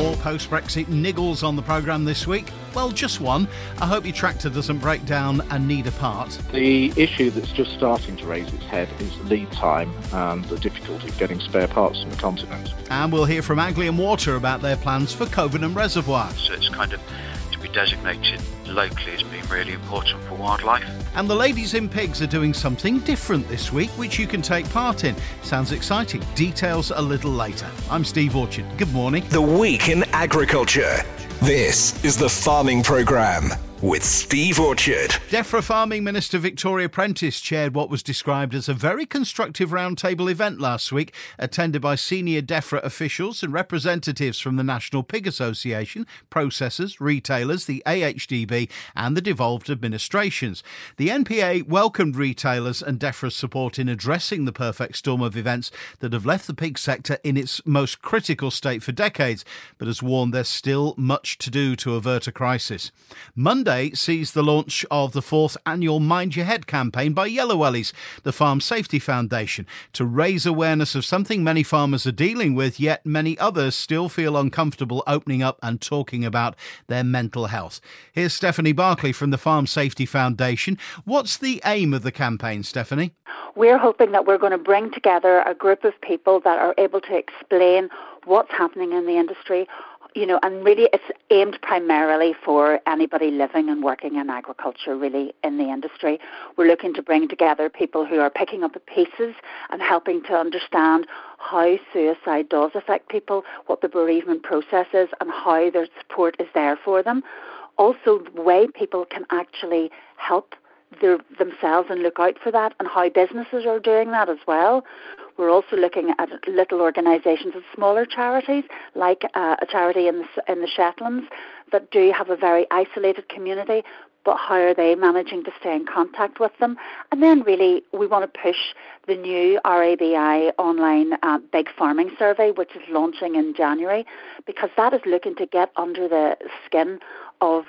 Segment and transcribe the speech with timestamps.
[0.00, 2.50] More post Brexit niggles on the programme this week.
[2.74, 3.46] Well, just one.
[3.82, 6.30] I hope your tractor doesn't break down and need a part.
[6.52, 11.08] The issue that's just starting to raise its head is lead time and the difficulty
[11.08, 12.72] of getting spare parts from the continent.
[12.88, 16.30] And we'll hear from Anglian Water about their plans for Covenham Reservoir.
[16.30, 17.12] So it's kind of to be
[17.72, 20.84] designated locally as being really important for wildlife.
[21.14, 24.68] And the Ladies in Pigs are doing something different this week, which you can take
[24.70, 25.14] part in.
[25.42, 26.22] Sounds exciting.
[26.34, 27.68] Details a little later.
[27.90, 28.66] I'm Steve Orchard.
[28.76, 29.24] Good morning.
[29.30, 31.02] The Week in Agriculture.
[31.40, 33.50] This is the Farming Programme
[33.82, 35.10] with Steve Orchard.
[35.30, 40.60] DEFRA Farming Minister Victoria Prentice chaired what was described as a very constructive roundtable event
[40.60, 47.00] last week, attended by senior DEFRA officials and representatives from the National Pig Association, processors,
[47.00, 50.62] retailers, the AHDB, and the devolved administrations.
[50.98, 55.70] The NPA welcomed retailers and DEFRA's support in addressing the perfect storm of events
[56.00, 59.44] that have left the pig sector in its most critical state for decades,
[59.78, 62.92] but has warned there's still much to do to avert a crisis.
[63.34, 67.92] Monday Sees the launch of the fourth annual Mind Your Head campaign by Yellow Wellies,
[68.24, 73.06] the Farm Safety Foundation, to raise awareness of something many farmers are dealing with, yet
[73.06, 76.56] many others still feel uncomfortable opening up and talking about
[76.88, 77.80] their mental health.
[78.12, 80.76] Here's Stephanie Barclay from the Farm Safety Foundation.
[81.04, 83.14] What's the aim of the campaign, Stephanie?
[83.54, 87.00] We're hoping that we're going to bring together a group of people that are able
[87.02, 87.88] to explain
[88.24, 89.68] what's happening in the industry,
[90.14, 95.32] you know, and really it's aimed primarily for anybody living and working in agriculture, really,
[95.44, 96.18] in the industry.
[96.56, 99.34] We're looking to bring together people who are picking up the pieces
[99.70, 101.06] and helping to understand
[101.38, 106.48] how suicide does affect people, what the bereavement process is, and how their support is
[106.54, 107.22] there for them.
[107.78, 110.54] Also, the way people can actually help
[111.00, 114.84] their, themselves and look out for that, and how businesses are doing that as well.
[115.36, 118.64] We're also looking at little organisations and smaller charities,
[118.94, 121.26] like uh, a charity in the, in the Shetlands,
[121.72, 123.82] that do have a very isolated community,
[124.24, 126.76] but how are they managing to stay in contact with them?
[127.10, 128.74] And then really we want to push
[129.06, 134.04] the new RABI online uh, big farming survey, which is launching in January,
[134.46, 136.98] because that is looking to get under the skin
[137.40, 137.64] of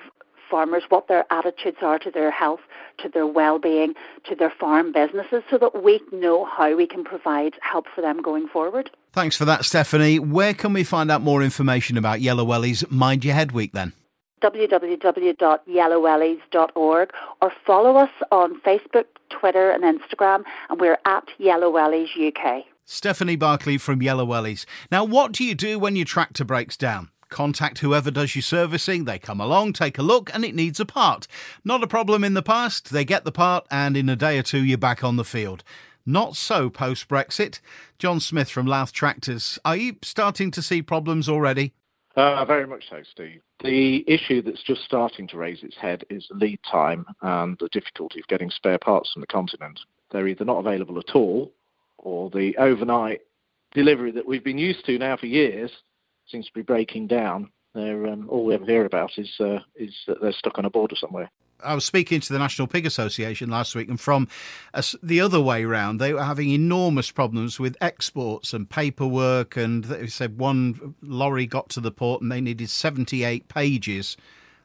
[0.51, 2.59] farmers, what their attitudes are to their health,
[2.99, 3.95] to their well-being,
[4.25, 8.21] to their farm businesses, so that we know how we can provide help for them
[8.21, 8.91] going forward.
[9.13, 10.19] Thanks for that, Stephanie.
[10.19, 13.93] Where can we find out more information about Yellow Wellies Mind Your Head Week then?
[14.41, 22.65] www.yellowwellies.org or follow us on Facebook, Twitter, and Instagram, and we're at Yellow Wellies UK.
[22.85, 24.65] Stephanie Barclay from Yellow Wellies.
[24.91, 27.09] Now, what do you do when your tractor breaks down?
[27.31, 29.05] Contact whoever does your servicing.
[29.05, 31.27] They come along, take a look, and it needs a part.
[31.63, 32.91] Not a problem in the past.
[32.91, 35.63] They get the part, and in a day or two, you're back on the field.
[36.05, 37.61] Not so post Brexit.
[37.97, 39.57] John Smith from Louth Tractors.
[39.63, 41.73] Are you starting to see problems already?
[42.17, 43.41] Uh, very much so, Steve.
[43.63, 48.19] The issue that's just starting to raise its head is lead time and the difficulty
[48.19, 49.79] of getting spare parts from the continent.
[50.11, 51.53] They're either not available at all,
[51.97, 53.21] or the overnight
[53.73, 55.71] delivery that we've been used to now for years
[56.29, 57.51] seems to be breaking down.
[57.73, 60.69] They're, um, all we ever hear about is uh, is that they're stuck on a
[60.69, 61.29] border somewhere.
[61.63, 64.27] I was speaking to the National Pig Association last week, and from
[65.03, 69.55] the other way round, they were having enormous problems with exports and paperwork.
[69.55, 74.17] And they said one lorry got to the port and they needed 78 pages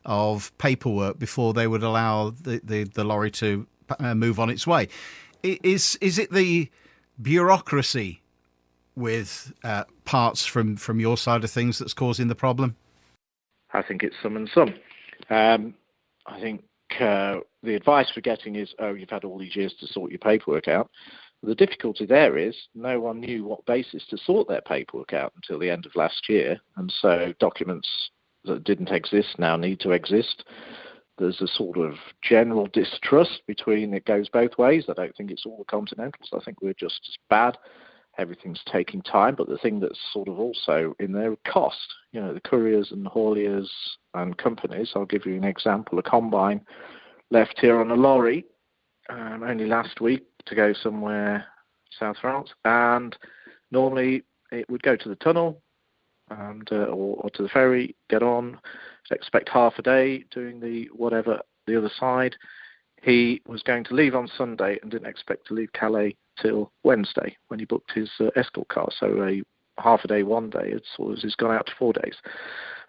[0.04, 3.66] of paperwork before they would allow the, the, the lorry to
[3.98, 4.88] uh, move on its way.
[5.42, 6.70] Is, is it the
[7.20, 8.22] bureaucracy
[8.96, 12.76] with uh, parts from, from your side of things that's causing the problem?
[13.72, 14.74] I think it's some and some.
[15.30, 15.74] Um,
[16.26, 16.62] I think
[16.98, 20.18] uh, the advice we're getting is, oh, you've had all these years to sort your
[20.18, 20.90] paperwork out.
[21.42, 25.58] The difficulty there is no one knew what basis to sort their paperwork out until
[25.58, 27.88] the end of last year, and so documents
[28.44, 30.44] that didn't exist now need to exist.
[31.18, 34.84] There's a sort of general distrust between it goes both ways.
[34.88, 36.30] I don't think it's all the continentals.
[36.34, 37.56] I think we're just as bad
[38.18, 39.34] everything's taking time.
[39.34, 41.94] But the thing that's sort of also in there, cost.
[42.12, 43.68] You know, the couriers and hauliers
[44.14, 44.92] and companies.
[44.94, 45.98] I'll give you an example.
[45.98, 46.60] A combine
[47.30, 48.44] left here on a lorry
[49.08, 51.46] um, only last week to go somewhere
[51.98, 53.16] South France, and
[53.70, 55.60] normally it would go to the tunnel
[56.30, 58.58] and uh, or, or to the ferry, get on,
[59.10, 62.34] expect half a day doing the whatever the other side.
[63.02, 67.36] He was going to leave on Sunday and didn't expect to leave Calais till Wednesday
[67.48, 68.88] when he booked his uh, escort car.
[68.98, 69.42] So a
[69.80, 70.72] half a day, one day.
[70.72, 72.14] It's it's gone out to four days.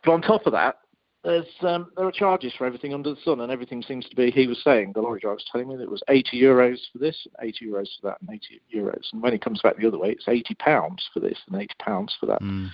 [0.03, 0.79] But on top of that,
[1.23, 4.31] there's um, there are charges for everything under the sun, and everything seems to be.
[4.31, 6.99] He was saying the lorry driver was telling me that it was 80 euros for
[6.99, 9.11] this, 80 euros for that, and 80 euros.
[9.11, 11.73] And when he comes back the other way, it's 80 pounds for this and 80
[11.79, 12.41] pounds for that.
[12.41, 12.69] Mm.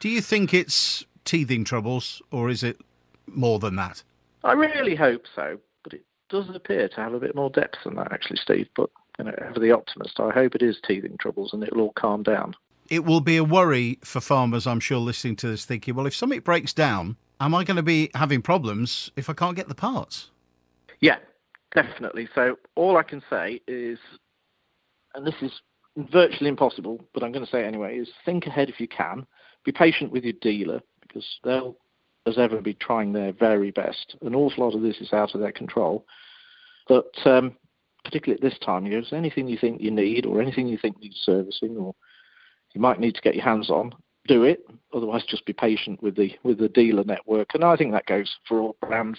[0.00, 2.78] Do you think it's teething troubles, or is it
[3.26, 4.02] more than that?
[4.44, 7.96] I really hope so, but it does appear to have a bit more depth than
[7.96, 8.68] that, actually, Steve.
[8.76, 11.92] But you know, ever the optimist, I hope it is teething troubles and it'll all
[11.92, 12.54] calm down.
[12.88, 16.14] It will be a worry for farmers, I'm sure, listening to this, thinking, well, if
[16.14, 19.74] something breaks down, am I going to be having problems if I can't get the
[19.74, 20.30] parts?
[21.00, 21.16] Yeah,
[21.74, 22.28] definitely.
[22.34, 23.98] So all I can say is,
[25.14, 25.50] and this is
[25.96, 29.26] virtually impossible, but I'm going to say it anyway, is think ahead if you can.
[29.64, 31.76] Be patient with your dealer because they'll,
[32.26, 34.14] as ever, be trying their very best.
[34.22, 36.06] An awful lot of this is out of their control.
[36.86, 37.56] But um,
[38.06, 40.98] particularly at this time, if there's anything you think you need or anything you think
[41.00, 41.94] needs servicing or
[42.74, 43.92] you might need to get your hands on,
[44.28, 44.60] do it.
[44.94, 47.48] Otherwise, just be patient with the with the dealer network.
[47.54, 49.18] And I think that goes for all brands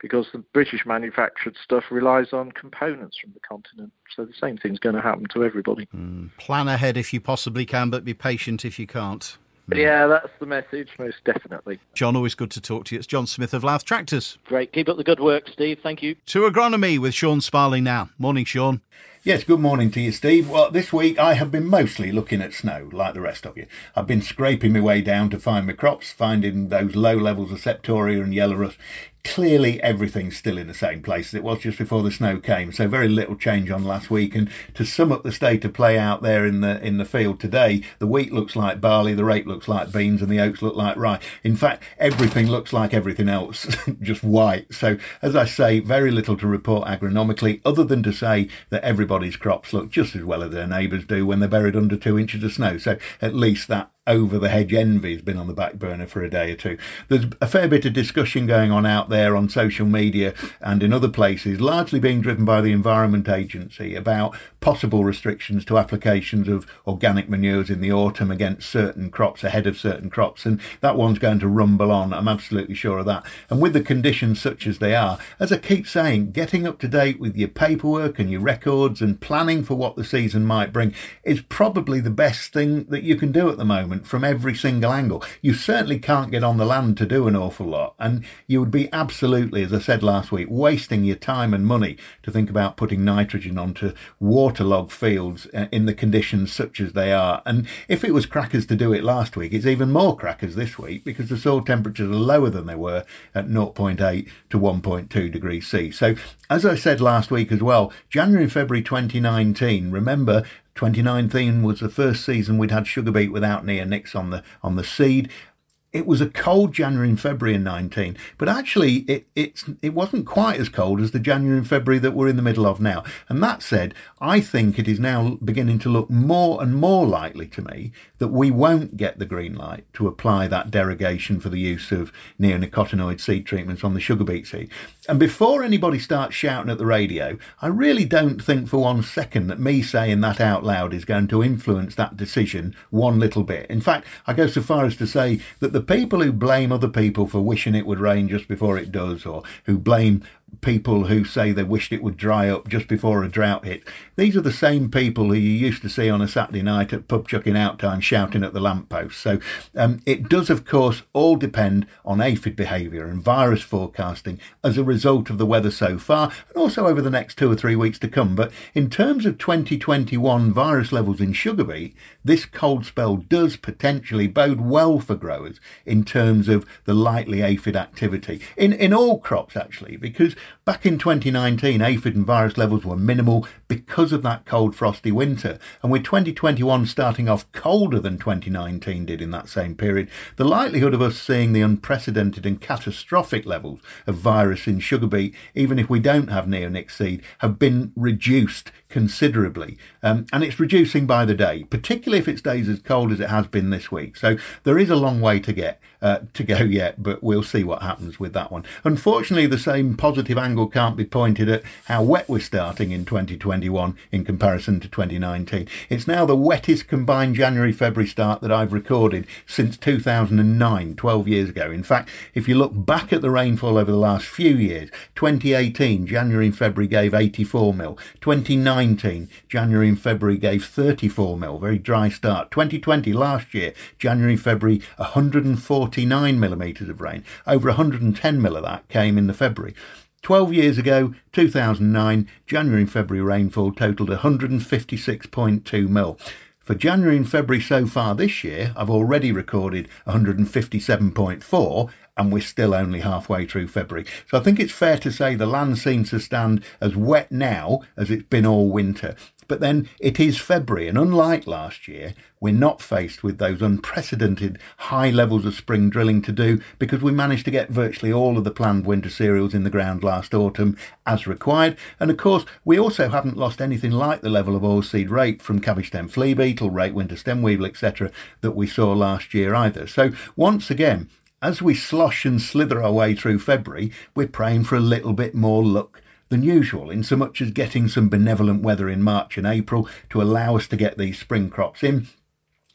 [0.00, 3.92] because the British manufactured stuff relies on components from the continent.
[4.14, 5.86] So the same thing's going to happen to everybody.
[5.94, 9.38] Mm, plan ahead if you possibly can, but be patient if you can't.
[9.70, 9.78] Mm.
[9.78, 11.80] Yeah, that's the message, most definitely.
[11.94, 12.98] John, always good to talk to you.
[12.98, 14.38] It's John Smith of Louth Tractors.
[14.44, 14.72] Great.
[14.72, 15.80] Keep up the good work, Steve.
[15.82, 16.14] Thank you.
[16.26, 18.10] To agronomy with Sean Sparling now.
[18.18, 18.80] Morning, Sean.
[19.26, 20.48] Yes, good morning to you, Steve.
[20.48, 23.66] Well, this week I have been mostly looking at snow, like the rest of you.
[23.96, 27.58] I've been scraping my way down to find my crops, finding those low levels of
[27.58, 28.78] septoria and yellow rust
[29.26, 32.72] clearly everything's still in the same place as it was just before the snow came.
[32.72, 34.34] So very little change on last week.
[34.36, 37.40] And to sum up the state of play out there in the in the field
[37.40, 40.76] today, the wheat looks like barley, the rape looks like beans, and the oats look
[40.76, 41.18] like rye.
[41.42, 43.66] In fact, everything looks like everything else,
[44.00, 44.72] just white.
[44.72, 48.84] So as I say, very little to report agronomically, other than to say that
[49.16, 52.18] everybody's crops look just as well as their neighbours do when they're buried under two
[52.18, 52.76] inches of snow.
[52.76, 56.22] So at least that over the hedge envy has been on the back burner for
[56.22, 56.78] a day or two.
[57.08, 60.92] There's a fair bit of discussion going on out there on social media and in
[60.92, 66.66] other places, largely being driven by the Environment Agency about possible restrictions to applications of
[66.86, 70.46] organic manures in the autumn against certain crops ahead of certain crops.
[70.46, 72.12] And that one's going to rumble on.
[72.12, 73.24] I'm absolutely sure of that.
[73.50, 76.88] And with the conditions such as they are, as I keep saying, getting up to
[76.88, 80.94] date with your paperwork and your records and planning for what the season might bring
[81.24, 84.92] is probably the best thing that you can do at the moment from every single
[84.92, 85.22] angle.
[85.40, 88.70] You certainly can't get on the land to do an awful lot, and you would
[88.70, 92.76] be absolutely, as I said last week, wasting your time and money to think about
[92.76, 97.42] putting nitrogen onto waterlogged fields uh, in the conditions such as they are.
[97.46, 100.78] And if it was crackers to do it last week, it's even more crackers this
[100.78, 103.04] week because the soil temperatures are lower than they were
[103.34, 105.90] at 0.8 to 1.2 degrees C.
[105.90, 106.14] So,
[106.48, 110.44] as I said last week as well, January February 2019, remember
[110.76, 114.84] 2019 was the first season we'd had sugar beet without neonics on the on the
[114.84, 115.30] seed
[115.96, 120.26] it was a cold January and February in 19, but actually it, it's, it wasn't
[120.26, 123.02] quite as cold as the January and February that we're in the middle of now.
[123.30, 127.46] And that said, I think it is now beginning to look more and more likely
[127.46, 131.58] to me that we won't get the green light to apply that derogation for the
[131.58, 134.70] use of neonicotinoid seed treatments on the sugar beet seed.
[135.08, 139.46] And before anybody starts shouting at the radio, I really don't think for one second
[139.46, 143.70] that me saying that out loud is going to influence that decision one little bit.
[143.70, 146.88] In fact, I go so far as to say that the people who blame other
[146.88, 150.22] people for wishing it would rain just before it does, or who blame
[150.60, 153.82] people who say they wished it would dry up just before a drought hit.
[154.16, 157.08] These are the same people who you used to see on a Saturday night at
[157.08, 159.20] pub chucking out time shouting at the lamppost.
[159.20, 159.38] So
[159.74, 164.84] um, it does, of course, all depend on aphid behaviour and virus forecasting as a
[164.84, 167.98] result of the weather so far and also over the next two or three weeks
[168.00, 168.34] to come.
[168.36, 174.28] But in terms of 2021 virus levels in sugar beet, this cold spell does potentially
[174.28, 179.56] bode well for growers in terms of the likely aphid activity in, in all crops
[179.56, 184.74] actually, because Back in 2019, aphid and virus levels were minimal because of that cold,
[184.74, 185.58] frosty winter.
[185.82, 190.94] And with 2021 starting off colder than 2019 did in that same period, the likelihood
[190.94, 195.88] of us seeing the unprecedented and catastrophic levels of virus in sugar beet, even if
[195.88, 199.76] we don't have neonic seed, have been reduced considerably.
[200.02, 203.30] Um, and it's reducing by the day, particularly if it stays as cold as it
[203.30, 204.16] has been this week.
[204.16, 207.64] So there is a long way to get uh, to go yet, but we'll see
[207.64, 208.64] what happens with that one.
[208.84, 213.96] Unfortunately, the same positive angle can't be pointed at how wet we're starting in 2021
[214.12, 215.68] in comparison to 2019.
[215.88, 221.48] It's now the wettest combined January February start that I've recorded since 2009, 12 years
[221.50, 221.70] ago.
[221.70, 226.06] In fact, if you look back at the rainfall over the last few years, 2018
[226.06, 232.08] January and February gave 84 mil, 2019 January and February gave 34 mil, very dry
[232.08, 232.50] start.
[232.50, 237.22] 2020 last year January February 140 49 millimetres of rain.
[237.46, 239.72] Over 110 mil of that came in the February.
[240.22, 246.18] 12 years ago, 2009, January and February rainfall totalled 156.2 mil.
[246.58, 252.74] For January and February so far this year, I've already recorded 157.4 and we're still
[252.74, 254.06] only halfway through February.
[254.28, 257.82] So I think it's fair to say the land seems to stand as wet now
[257.96, 259.14] as it's been all winter.
[259.48, 264.58] But then it is February, and unlike last year, we're not faced with those unprecedented
[264.76, 268.44] high levels of spring drilling to do because we managed to get virtually all of
[268.44, 270.76] the planned winter cereals in the ground last autumn
[271.06, 271.76] as required.
[271.98, 275.60] And of course, we also haven't lost anything like the level of oilseed rape from
[275.60, 278.10] cabbage stem flea beetle, rape winter stem weevil, etc.,
[278.40, 279.86] that we saw last year either.
[279.86, 281.08] So once again,
[281.40, 285.34] as we slosh and slither our way through February, we're praying for a little bit
[285.34, 289.46] more luck than usual, in so much as getting some benevolent weather in March and
[289.46, 292.08] April to allow us to get these spring crops in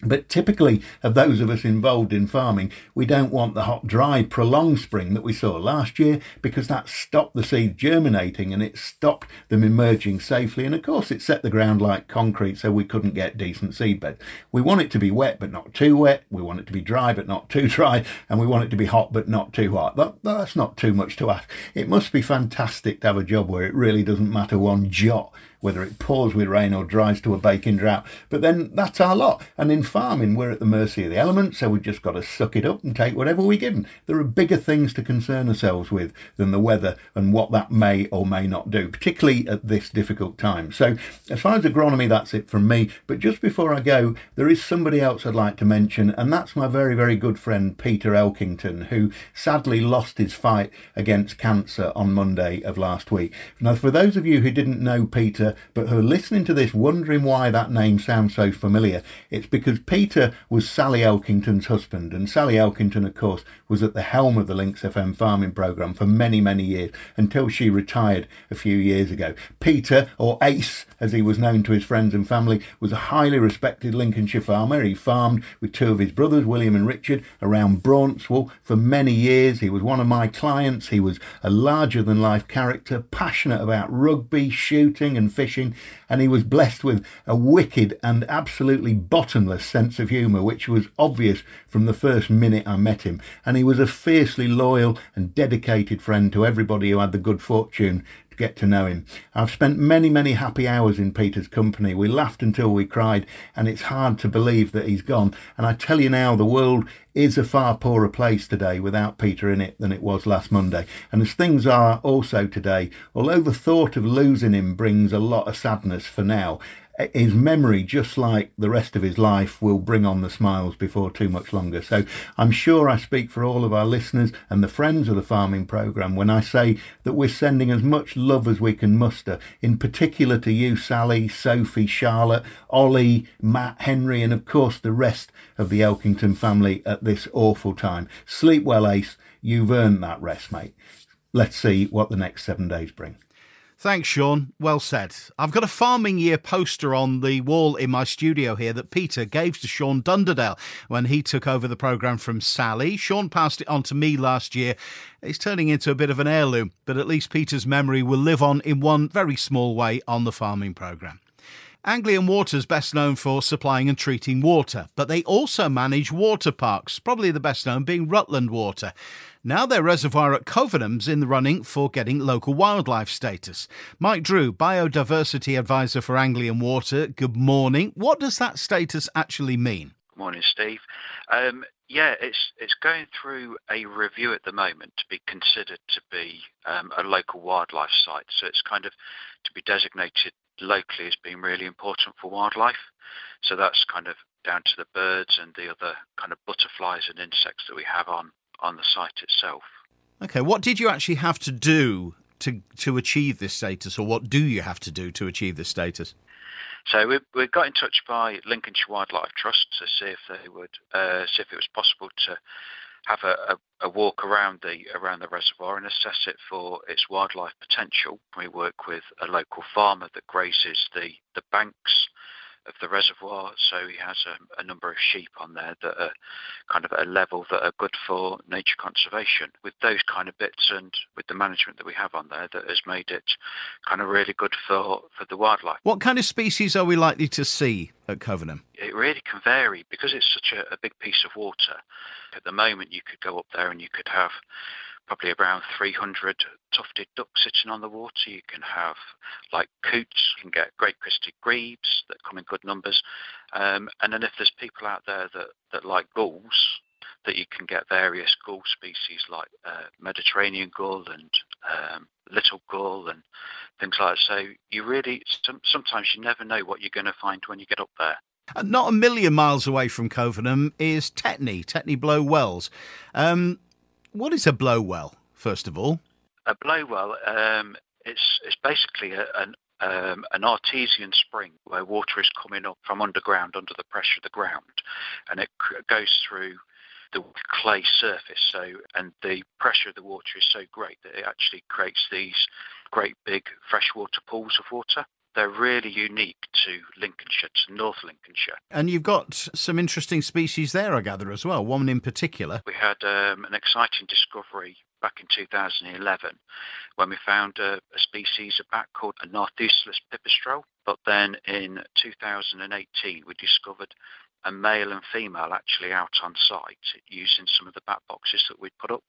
[0.03, 4.23] but typically, of those of us involved in farming, we don't want the hot, dry,
[4.23, 8.77] prolonged spring that we saw last year because that stopped the seed germinating and it
[8.77, 10.65] stopped them emerging safely.
[10.65, 13.99] And of course, it set the ground like concrete so we couldn't get decent seed
[13.99, 14.19] beds.
[14.51, 16.23] We want it to be wet but not too wet.
[16.29, 18.03] We want it to be dry but not too dry.
[18.29, 19.95] And we want it to be hot but not too hot.
[19.95, 21.49] That, that's not too much to ask.
[21.75, 25.31] It must be fantastic to have a job where it really doesn't matter one jot
[25.61, 28.05] whether it pours with rain or dries to a baking drought.
[28.29, 29.43] But then that's our lot.
[29.57, 32.23] And in farming, we're at the mercy of the elements, so we've just got to
[32.23, 33.85] suck it up and take whatever we give them.
[34.05, 38.07] There are bigger things to concern ourselves with than the weather and what that may
[38.07, 40.71] or may not do, particularly at this difficult time.
[40.71, 40.95] So,
[41.29, 42.89] as far as agronomy, that's it from me.
[43.05, 46.55] But just before I go, there is somebody else I'd like to mention, and that's
[46.55, 52.13] my very, very good friend Peter Elkington, who sadly lost his fight against cancer on
[52.13, 53.33] Monday of last week.
[53.59, 56.73] Now, for those of you who didn't know Peter, but who are listening to this
[56.73, 62.29] wondering why that name sounds so familiar, it's because Peter was Sally Elkington's husband, and
[62.29, 66.05] Sally Elkington, of course, was at the helm of the Lincs FM farming programme for
[66.05, 69.33] many, many years until she retired a few years ago.
[69.59, 73.39] Peter, or Ace, as he was known to his friends and family, was a highly
[73.39, 74.83] respected Lincolnshire farmer.
[74.83, 79.61] He farmed with two of his brothers, William and Richard, around Brauncewell for many years.
[79.61, 80.89] He was one of my clients.
[80.89, 85.75] He was a larger than life character, passionate about rugby, shooting, and fishing,
[86.09, 90.89] and he was blessed with a wicked and absolutely bottomless sense of humour, which was
[90.99, 93.21] obvious from the first minute I met him.
[93.45, 97.41] And he was a fiercely loyal and dedicated friend to everybody who had the good
[97.41, 99.05] fortune to get to know him.
[99.33, 101.93] I've spent many, many happy hours in Peter's company.
[101.93, 103.25] We laughed until we cried,
[103.55, 105.33] and it's hard to believe that he's gone.
[105.57, 109.51] And I tell you now, the world is a far poorer place today without Peter
[109.51, 110.85] in it than it was last Monday.
[111.11, 115.47] And as things are also today, although the thought of losing him brings a lot
[115.47, 116.59] of sadness for now,
[117.13, 121.09] his memory, just like the rest of his life, will bring on the smiles before
[121.09, 121.81] too much longer.
[121.81, 122.03] So
[122.37, 125.65] I'm sure I speak for all of our listeners and the friends of the farming
[125.65, 129.77] programme when I say that we're sending as much love as we can muster, in
[129.77, 135.69] particular to you, Sally, Sophie, Charlotte, Ollie, Matt, Henry, and of course the rest of
[135.69, 138.07] the Elkington family at this awful time.
[138.25, 139.17] Sleep well, Ace.
[139.41, 140.75] You've earned that rest, mate.
[141.33, 143.17] Let's see what the next seven days bring.
[143.81, 144.53] Thanks, Sean.
[144.59, 145.15] Well said.
[145.39, 149.25] I've got a farming year poster on the wall in my studio here that Peter
[149.25, 152.95] gave to Sean Dunderdale when he took over the programme from Sally.
[152.95, 154.75] Sean passed it on to me last year.
[155.23, 158.43] It's turning into a bit of an heirloom, but at least Peter's memory will live
[158.43, 161.19] on in one very small way on the farming programme.
[161.83, 166.51] Anglian Water is best known for supplying and treating water, but they also manage water
[166.51, 168.93] parks, probably the best known being Rutland Water.
[169.43, 173.67] Now their reservoir at Covenham's in the running for getting local wildlife status.
[173.97, 177.93] Mike Drew, Biodiversity Advisor for Anglian Water, good morning.
[177.95, 179.95] What does that status actually mean?
[180.11, 180.81] Good morning, Steve.
[181.31, 186.01] Um, yeah, it's it's going through a review at the moment to be considered to
[186.11, 188.27] be um, a local wildlife site.
[188.29, 188.91] So it's kind of
[189.45, 192.75] to be designated locally has been really important for wildlife.
[193.43, 194.15] So that's kind of
[194.45, 198.07] down to the birds and the other kind of butterflies and insects that we have
[198.07, 199.63] on, on the site itself.
[200.21, 204.29] Okay, what did you actually have to do to to achieve this status, or what
[204.29, 206.13] do you have to do to achieve this status?
[206.87, 210.69] So we, we got in touch by Lincolnshire Wildlife Trust to see if they would
[210.93, 212.37] uh, see if it was possible to
[213.07, 217.09] have a, a, a, walk around the around the reservoir and assess it for its
[217.09, 218.19] wildlife potential.
[218.37, 222.07] We work with a local farmer that grazes the, the banks
[222.67, 226.11] of the reservoir, so he has a, a, number of sheep on there that are
[226.71, 229.51] kind of at a level that are good for nature conservation.
[229.63, 232.69] With those kind of bits and with the management that we have on there, that
[232.69, 233.23] has made it
[233.87, 235.79] kind of really good for, for the wildlife.
[235.83, 238.61] What kind of species are we likely to see at Covenham?
[238.75, 241.81] It really can vary because it's such a, a big piece of water.
[242.35, 244.31] At the moment, you could go up there and you could have
[245.11, 246.37] probably around 300
[246.73, 248.29] tufted ducks sitting on the water.
[248.29, 248.95] You can have
[249.51, 253.03] like coots, you can get great crested grebes that come in good numbers.
[253.51, 256.79] Um, and then if there's people out there that, that like gulls,
[257.25, 261.29] that you can get various gull species like uh, Mediterranean gull and
[261.69, 263.21] um, little gull and
[263.81, 264.23] things like that.
[264.25, 265.23] So you really,
[265.65, 268.15] sometimes you never know what you're going to find when you get up there.
[268.63, 272.69] Not a million miles away from Covenham is Tetney, Tetney Blow Wells.
[273.13, 273.59] Um,
[274.11, 275.99] what is a blow well, first of all?
[276.45, 277.75] A blow well, um,
[278.05, 283.01] it's, it's basically a, an, um, an artesian spring where water is coming up from
[283.01, 284.81] underground under the pressure of the ground,
[285.29, 285.49] and it
[285.87, 286.55] goes through
[287.13, 287.23] the
[287.61, 288.49] clay surface.
[288.51, 288.63] So,
[288.95, 292.35] and the pressure of the water is so great that it actually creates these
[292.91, 295.05] great big freshwater pools of water.
[295.35, 298.57] They're really unique to Lincolnshire, to North Lincolnshire.
[298.69, 301.65] And you've got some interesting species there, I gather, as well.
[301.65, 302.61] One in particular.
[302.65, 306.37] We had um, an exciting discovery back in 2011
[306.95, 310.63] when we found a, a species of bat called a Nathusius pipistrelle.
[310.85, 313.93] But then in 2018, we discovered
[314.43, 318.59] a male and female actually out on site using some of the bat boxes that
[318.59, 319.03] we'd put up.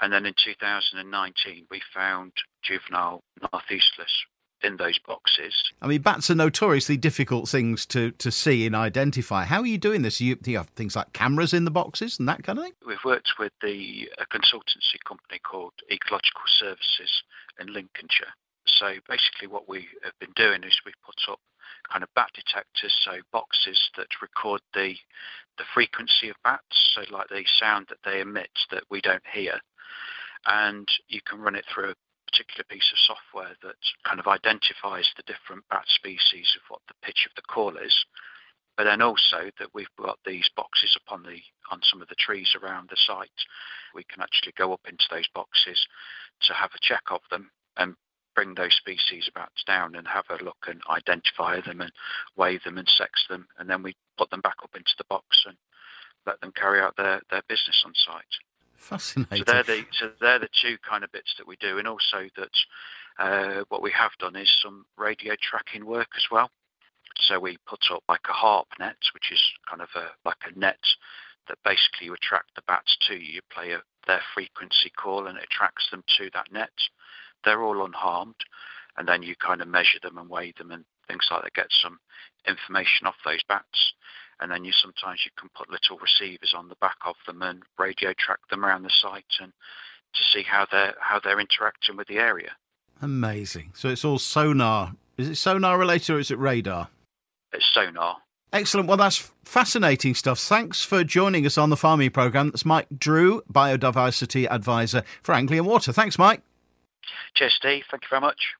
[0.00, 4.24] And then in 2019, we found juvenile Nathusius
[4.62, 5.72] in those boxes.
[5.80, 9.44] I mean, bats are notoriously difficult things to, to see and identify.
[9.44, 10.20] How are you doing this?
[10.20, 12.74] You, do you have things like cameras in the boxes and that kind of thing?
[12.86, 17.22] We've worked with the a consultancy company called Ecological Services
[17.60, 18.34] in Lincolnshire.
[18.66, 21.40] So basically, what we have been doing is we've put up
[21.90, 24.94] kind of bat detectors, so boxes that record the
[25.58, 29.60] the frequency of bats, so like the sound that they emit that we don't hear,
[30.46, 31.94] and you can run it through a
[32.32, 36.96] particular piece of software that kind of identifies the different bat species of what the
[37.02, 38.04] pitch of the call is.
[38.76, 41.38] But then also that we've got these boxes up on the
[41.70, 43.28] on some of the trees around the site.
[43.94, 45.86] We can actually go up into those boxes
[46.48, 47.94] to have a check of them and
[48.34, 51.92] bring those species bats down and have a look and identify them and
[52.36, 55.44] weigh them and sex them, and then we put them back up into the box
[55.46, 55.56] and
[56.26, 58.24] let them carry out their, their business on site.
[58.82, 59.38] Fascinating.
[59.38, 62.28] So they're the so they're the two kind of bits that we do, and also
[62.36, 62.56] that
[63.18, 66.50] uh, what we have done is some radio tracking work as well.
[67.20, 69.40] So we put up like a harp net, which is
[69.70, 70.82] kind of a like a net
[71.48, 73.34] that basically you attract the bats to you.
[73.34, 76.74] You play a, their frequency call, and it attracts them to that net.
[77.44, 78.42] They're all unharmed,
[78.96, 81.54] and then you kind of measure them and weigh them and things like that.
[81.54, 82.00] Get some
[82.48, 83.92] information off those bats
[84.42, 87.62] and then you sometimes you can put little receivers on the back of them and
[87.78, 89.52] radio track them around the site and
[90.14, 92.50] to see how they're how they're interacting with the area.
[93.00, 93.70] Amazing.
[93.74, 94.94] So it's all sonar.
[95.16, 96.88] Is it sonar related or is it radar?
[97.52, 98.16] It's sonar.
[98.52, 98.86] Excellent.
[98.86, 100.38] Well, that's fascinating stuff.
[100.38, 102.50] Thanks for joining us on the farming program.
[102.50, 105.92] That's Mike Drew, biodiversity advisor for Anglian Water.
[105.92, 106.42] Thanks, Mike.
[107.34, 107.84] Cheers, Steve.
[107.90, 108.54] Thank you very much.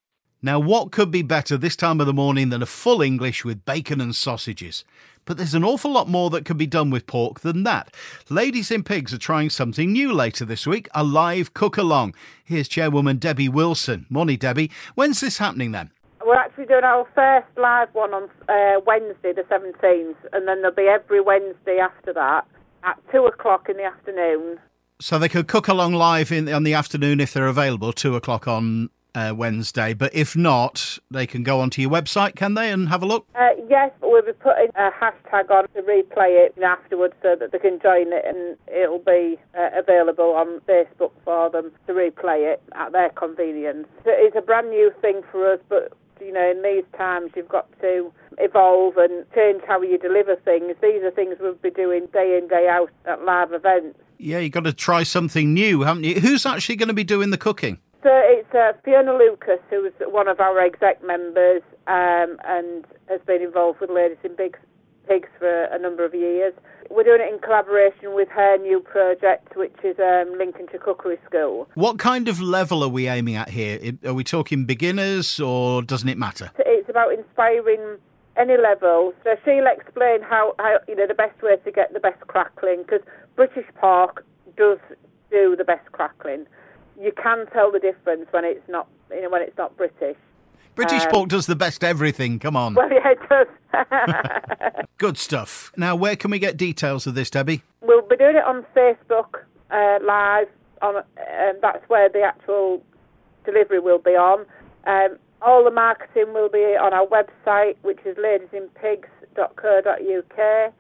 [0.45, 3.65] Now, what could be better this time of the morning than a full English with
[3.65, 4.85] bacon and sausages?
[5.25, 7.95] But there's an awful lot more that can be done with pork than that.
[8.29, 12.17] Ladies in Pigs are trying something new later this week a live cook along.
[12.45, 14.05] Here's Chairwoman Debbie Wilson.
[14.11, 14.73] Morning, Debbie.
[14.97, 15.93] When's this happening then?
[16.27, 20.75] We're actually doing our first live one on uh, Wednesday, the 17th, and then there'll
[20.75, 22.49] be every Wednesday after that
[22.83, 24.59] at 2 o'clock in the afternoon.
[25.01, 28.49] So they could cook along live in on the afternoon if they're available, 2 o'clock
[28.49, 29.95] on uh, Wednesday.
[29.95, 33.27] But if not, they can go onto your website, can they, and have a look?
[33.35, 37.59] Uh, yes, we'll be putting a hashtag on to replay it afterwards so that they
[37.59, 42.63] can join it and it'll be uh, available on Facebook for them to replay it
[42.75, 43.87] at their convenience.
[44.05, 47.67] It's a brand new thing for us, but you know, in these times, you've got
[47.81, 50.77] to evolve and change how you deliver things.
[50.81, 53.99] These are things we'll be doing day in, day out at live events.
[54.19, 56.21] Yeah, you've got to try something new, haven't you?
[56.21, 57.81] Who's actually going to be doing the cooking?
[58.03, 63.41] So it's uh, Fiona Lucas, who's one of our exec members um, and has been
[63.41, 64.59] involved with Ladies in Pigs,
[65.09, 66.53] Pigs for a number of years.
[66.91, 71.69] We're doing it in collaboration with her new project, which is um, Lincolnshire Cookery School.
[71.75, 73.93] What kind of level are we aiming at here?
[74.05, 76.51] Are we talking beginners or doesn't it matter?
[76.59, 77.99] It's about inspiring
[78.37, 79.15] any level.
[79.23, 82.83] So she'll explain how, how you know the best way to get the best crackling
[82.83, 84.25] because British Park
[84.57, 84.79] does
[85.31, 86.47] do the best crackling
[87.01, 90.17] you can tell the difference when it's not you know when it's not British.
[90.75, 92.39] British um, pork does the best everything.
[92.39, 92.75] Come on.
[92.75, 93.47] Well, yeah, it does.
[94.99, 95.71] Good stuff.
[95.77, 97.63] Now, where can we get details of this, Debbie?
[97.83, 100.49] We'll be doing it on Facebook uh, live.
[100.81, 101.05] On um,
[101.61, 102.83] that's where the actual
[103.45, 104.47] delivery will be on.
[104.87, 110.73] Um, all the marketing will be on our website, which is ladiesinpigs.co.uk,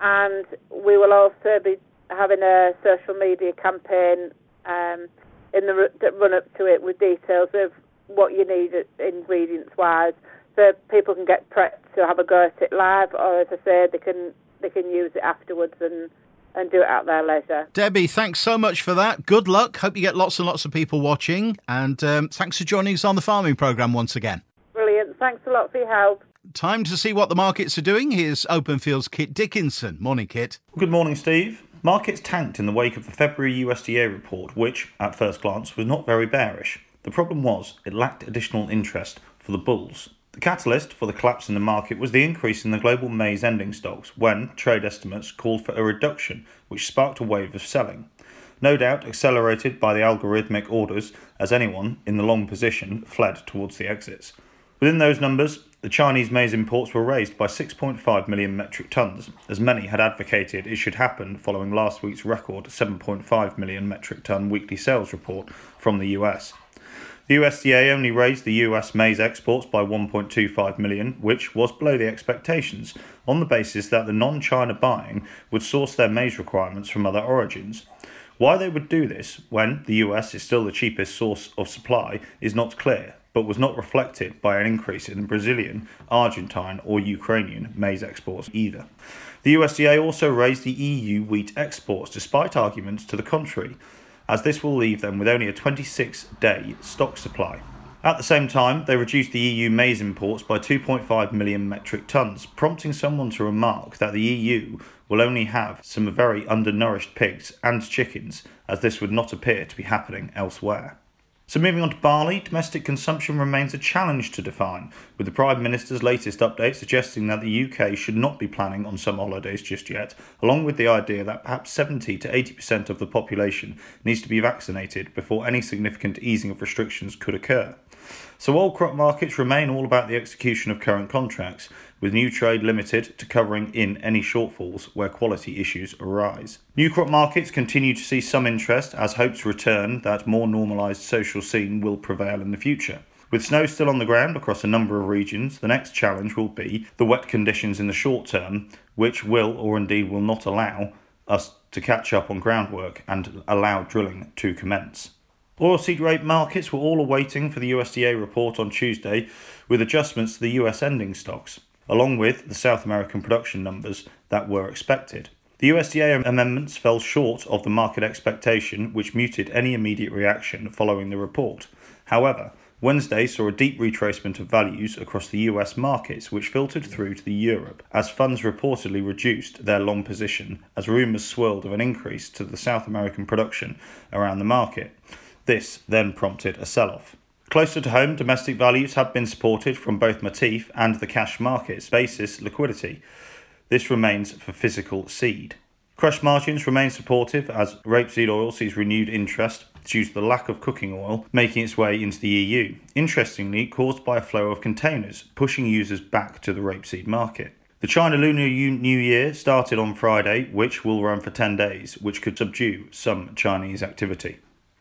[0.00, 1.76] and we will also be
[2.10, 4.32] having a social media campaign
[4.66, 5.06] um,
[5.54, 7.72] in the run up to it with details of
[8.06, 10.14] what you need ingredients wise,
[10.56, 13.64] so people can get prepped to have a go at it live, or as I
[13.64, 16.10] say, they can they can use it afterwards and
[16.54, 17.68] and do it at their leisure.
[17.72, 19.24] Debbie, thanks so much for that.
[19.24, 19.76] Good luck.
[19.76, 23.04] Hope you get lots and lots of people watching, and um, thanks for joining us
[23.04, 24.42] on the farming program once again.
[24.72, 25.18] Brilliant.
[25.18, 26.24] Thanks a lot for your help.
[26.54, 28.10] Time to see what the markets are doing.
[28.10, 29.98] Here's Open Fields Kit Dickinson.
[30.00, 30.58] Morning, Kit.
[30.76, 31.62] Good morning, Steve.
[31.82, 35.86] Markets tanked in the wake of the February USDA report, which, at first glance, was
[35.86, 36.78] not very bearish.
[37.04, 40.10] The problem was it lacked additional interest for the bulls.
[40.32, 43.42] The catalyst for the collapse in the market was the increase in the global maize
[43.42, 48.10] ending stocks when trade estimates called for a reduction, which sparked a wave of selling.
[48.60, 53.78] No doubt accelerated by the algorithmic orders as anyone in the long position fled towards
[53.78, 54.34] the exits.
[54.80, 59.60] Within those numbers, the Chinese maize imports were raised by 6.5 million metric tonnes, as
[59.60, 64.78] many had advocated it should happen following last week's record 7.5 million metric tonne weekly
[64.78, 66.54] sales report from the US.
[67.26, 72.08] The USDA only raised the US maize exports by 1.25 million, which was below the
[72.08, 72.94] expectations,
[73.28, 77.20] on the basis that the non China buying would source their maize requirements from other
[77.20, 77.84] origins.
[78.38, 82.20] Why they would do this, when the US is still the cheapest source of supply,
[82.40, 87.72] is not clear, but was not reflected by an increase in Brazilian, Argentine, or Ukrainian
[87.76, 88.86] maize exports either.
[89.42, 93.76] The USDA also raised the EU wheat exports despite arguments to the contrary,
[94.28, 97.62] as this will leave them with only a 26 day stock supply.
[98.02, 102.46] At the same time, they reduced the EU maize imports by 2.5 million metric tonnes,
[102.56, 107.86] prompting someone to remark that the EU will only have some very undernourished pigs and
[107.86, 110.98] chickens, as this would not appear to be happening elsewhere.
[111.50, 115.60] So, moving on to barley, domestic consumption remains a challenge to define, with the Prime
[115.60, 119.90] Minister's latest update suggesting that the UK should not be planning on summer holidays just
[119.90, 124.28] yet, along with the idea that perhaps 70 to 80% of the population needs to
[124.28, 127.74] be vaccinated before any significant easing of restrictions could occur.
[128.38, 131.68] So, while crop markets remain all about the execution of current contracts,
[132.00, 136.58] with new trade limited to covering in any shortfalls where quality issues arise.
[136.76, 141.42] New crop markets continue to see some interest as hopes return that more normalised social
[141.42, 143.02] scene will prevail in the future.
[143.30, 146.48] With snow still on the ground across a number of regions, the next challenge will
[146.48, 150.92] be the wet conditions in the short term, which will or indeed will not allow
[151.28, 155.10] us to catch up on groundwork and allow drilling to commence.
[155.60, 159.28] Oilseed rape markets were all awaiting for the USDA report on Tuesday,
[159.68, 161.60] with adjustments to the US ending stocks
[161.90, 165.28] along with the South American production numbers that were expected.
[165.58, 171.10] The USDA amendments fell short of the market expectation, which muted any immediate reaction following
[171.10, 171.66] the report.
[172.06, 177.16] However, Wednesday saw a deep retracement of values across the US markets, which filtered through
[177.16, 181.80] to the Europe, as funds reportedly reduced their long position as rumours swirled of an
[181.82, 183.78] increase to the South American production
[184.14, 184.92] around the market.
[185.44, 187.16] This then prompted a sell off.
[187.50, 191.90] Closer to home, domestic values have been supported from both Matif and the cash markets
[191.90, 193.02] basis liquidity.
[193.70, 195.56] This remains for physical seed.
[195.96, 200.60] Crush margins remain supportive as rapeseed oil sees renewed interest due to the lack of
[200.60, 205.24] cooking oil making its way into the EU, interestingly caused by a flow of containers,
[205.34, 207.52] pushing users back to the rapeseed market.
[207.80, 212.22] The China Lunar New Year started on Friday, which will run for 10 days, which
[212.22, 214.38] could subdue some Chinese activity.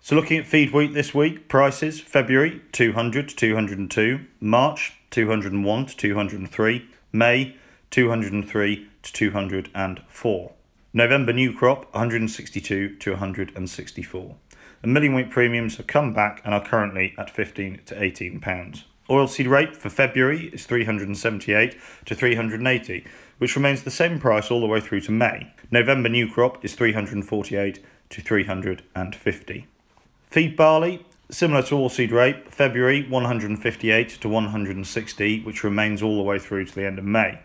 [0.09, 5.95] So looking at feed wheat this week, prices February 200 to 202, March 201 to
[5.95, 7.55] 203, May
[7.91, 10.51] 203 to 204.
[10.93, 14.35] November new crop 162 to 164.
[14.81, 18.85] The milling wheat premiums have come back and are currently at 15 to 18 pounds.
[19.11, 23.05] Oilseed rape for February is 378 to 380,
[23.37, 25.53] which remains the same price all the way through to May.
[25.69, 29.67] November new crop is 348 to 350.
[30.29, 36.37] Feed barley, similar to oilseed rape, February 158 to 160, which remains all the way
[36.37, 37.39] through to the end of May.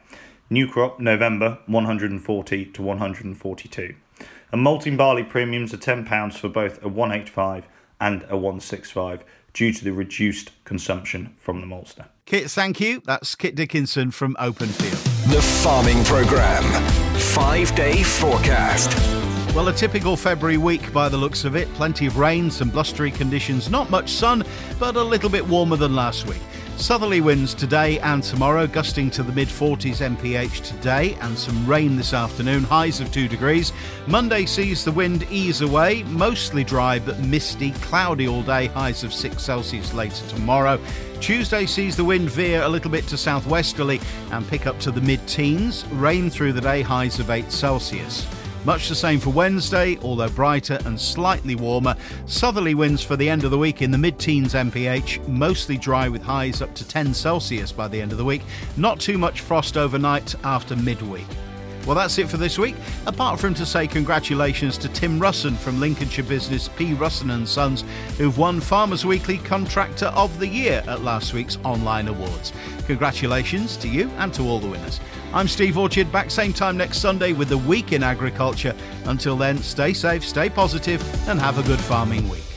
[0.51, 3.95] New crop, November 140 to 142.
[4.53, 7.67] And malting barley premiums are £10 for both a 185
[7.99, 12.09] and a 165 due to the reduced consumption from the maltster.
[12.27, 13.01] Kit, thank you.
[13.07, 15.33] That's Kit Dickinson from Open Field.
[15.33, 16.65] The Farming Programme.
[17.19, 19.24] Five day forecast.
[19.55, 21.73] Well, a typical February week by the looks of it.
[21.75, 24.43] Plenty of rain, some blustery conditions, not much sun,
[24.81, 26.41] but a little bit warmer than last week.
[26.77, 31.95] Southerly winds today and tomorrow, gusting to the mid 40s mph today, and some rain
[31.95, 33.73] this afternoon, highs of 2 degrees.
[34.09, 39.15] Monday sees the wind ease away, mostly dry but misty, cloudy all day, highs of
[39.15, 40.81] 6 Celsius later tomorrow.
[41.21, 44.01] Tuesday sees the wind veer a little bit to southwesterly
[44.33, 48.27] and pick up to the mid teens, rain through the day, highs of 8 Celsius.
[48.65, 51.95] Much the same for Wednesday, although brighter and slightly warmer.
[52.25, 56.09] Southerly winds for the end of the week in the mid teens MPH, mostly dry
[56.09, 58.43] with highs up to 10 Celsius by the end of the week.
[58.79, 61.27] Not too much frost overnight after midweek.
[61.87, 62.77] Well, that's it for this week.
[63.07, 66.95] Apart from to say congratulations to Tim Russon from Lincolnshire business P.
[66.95, 67.85] Russon and Sons,
[68.17, 72.55] who've won Farmers Weekly Contractor of the Year at last week's online awards.
[72.87, 74.99] Congratulations to you and to all the winners.
[75.35, 78.73] I'm Steve Orchard, back same time next Sunday with the Week in Agriculture.
[79.07, 82.54] Until then, stay safe, stay positive, and have a good farming week.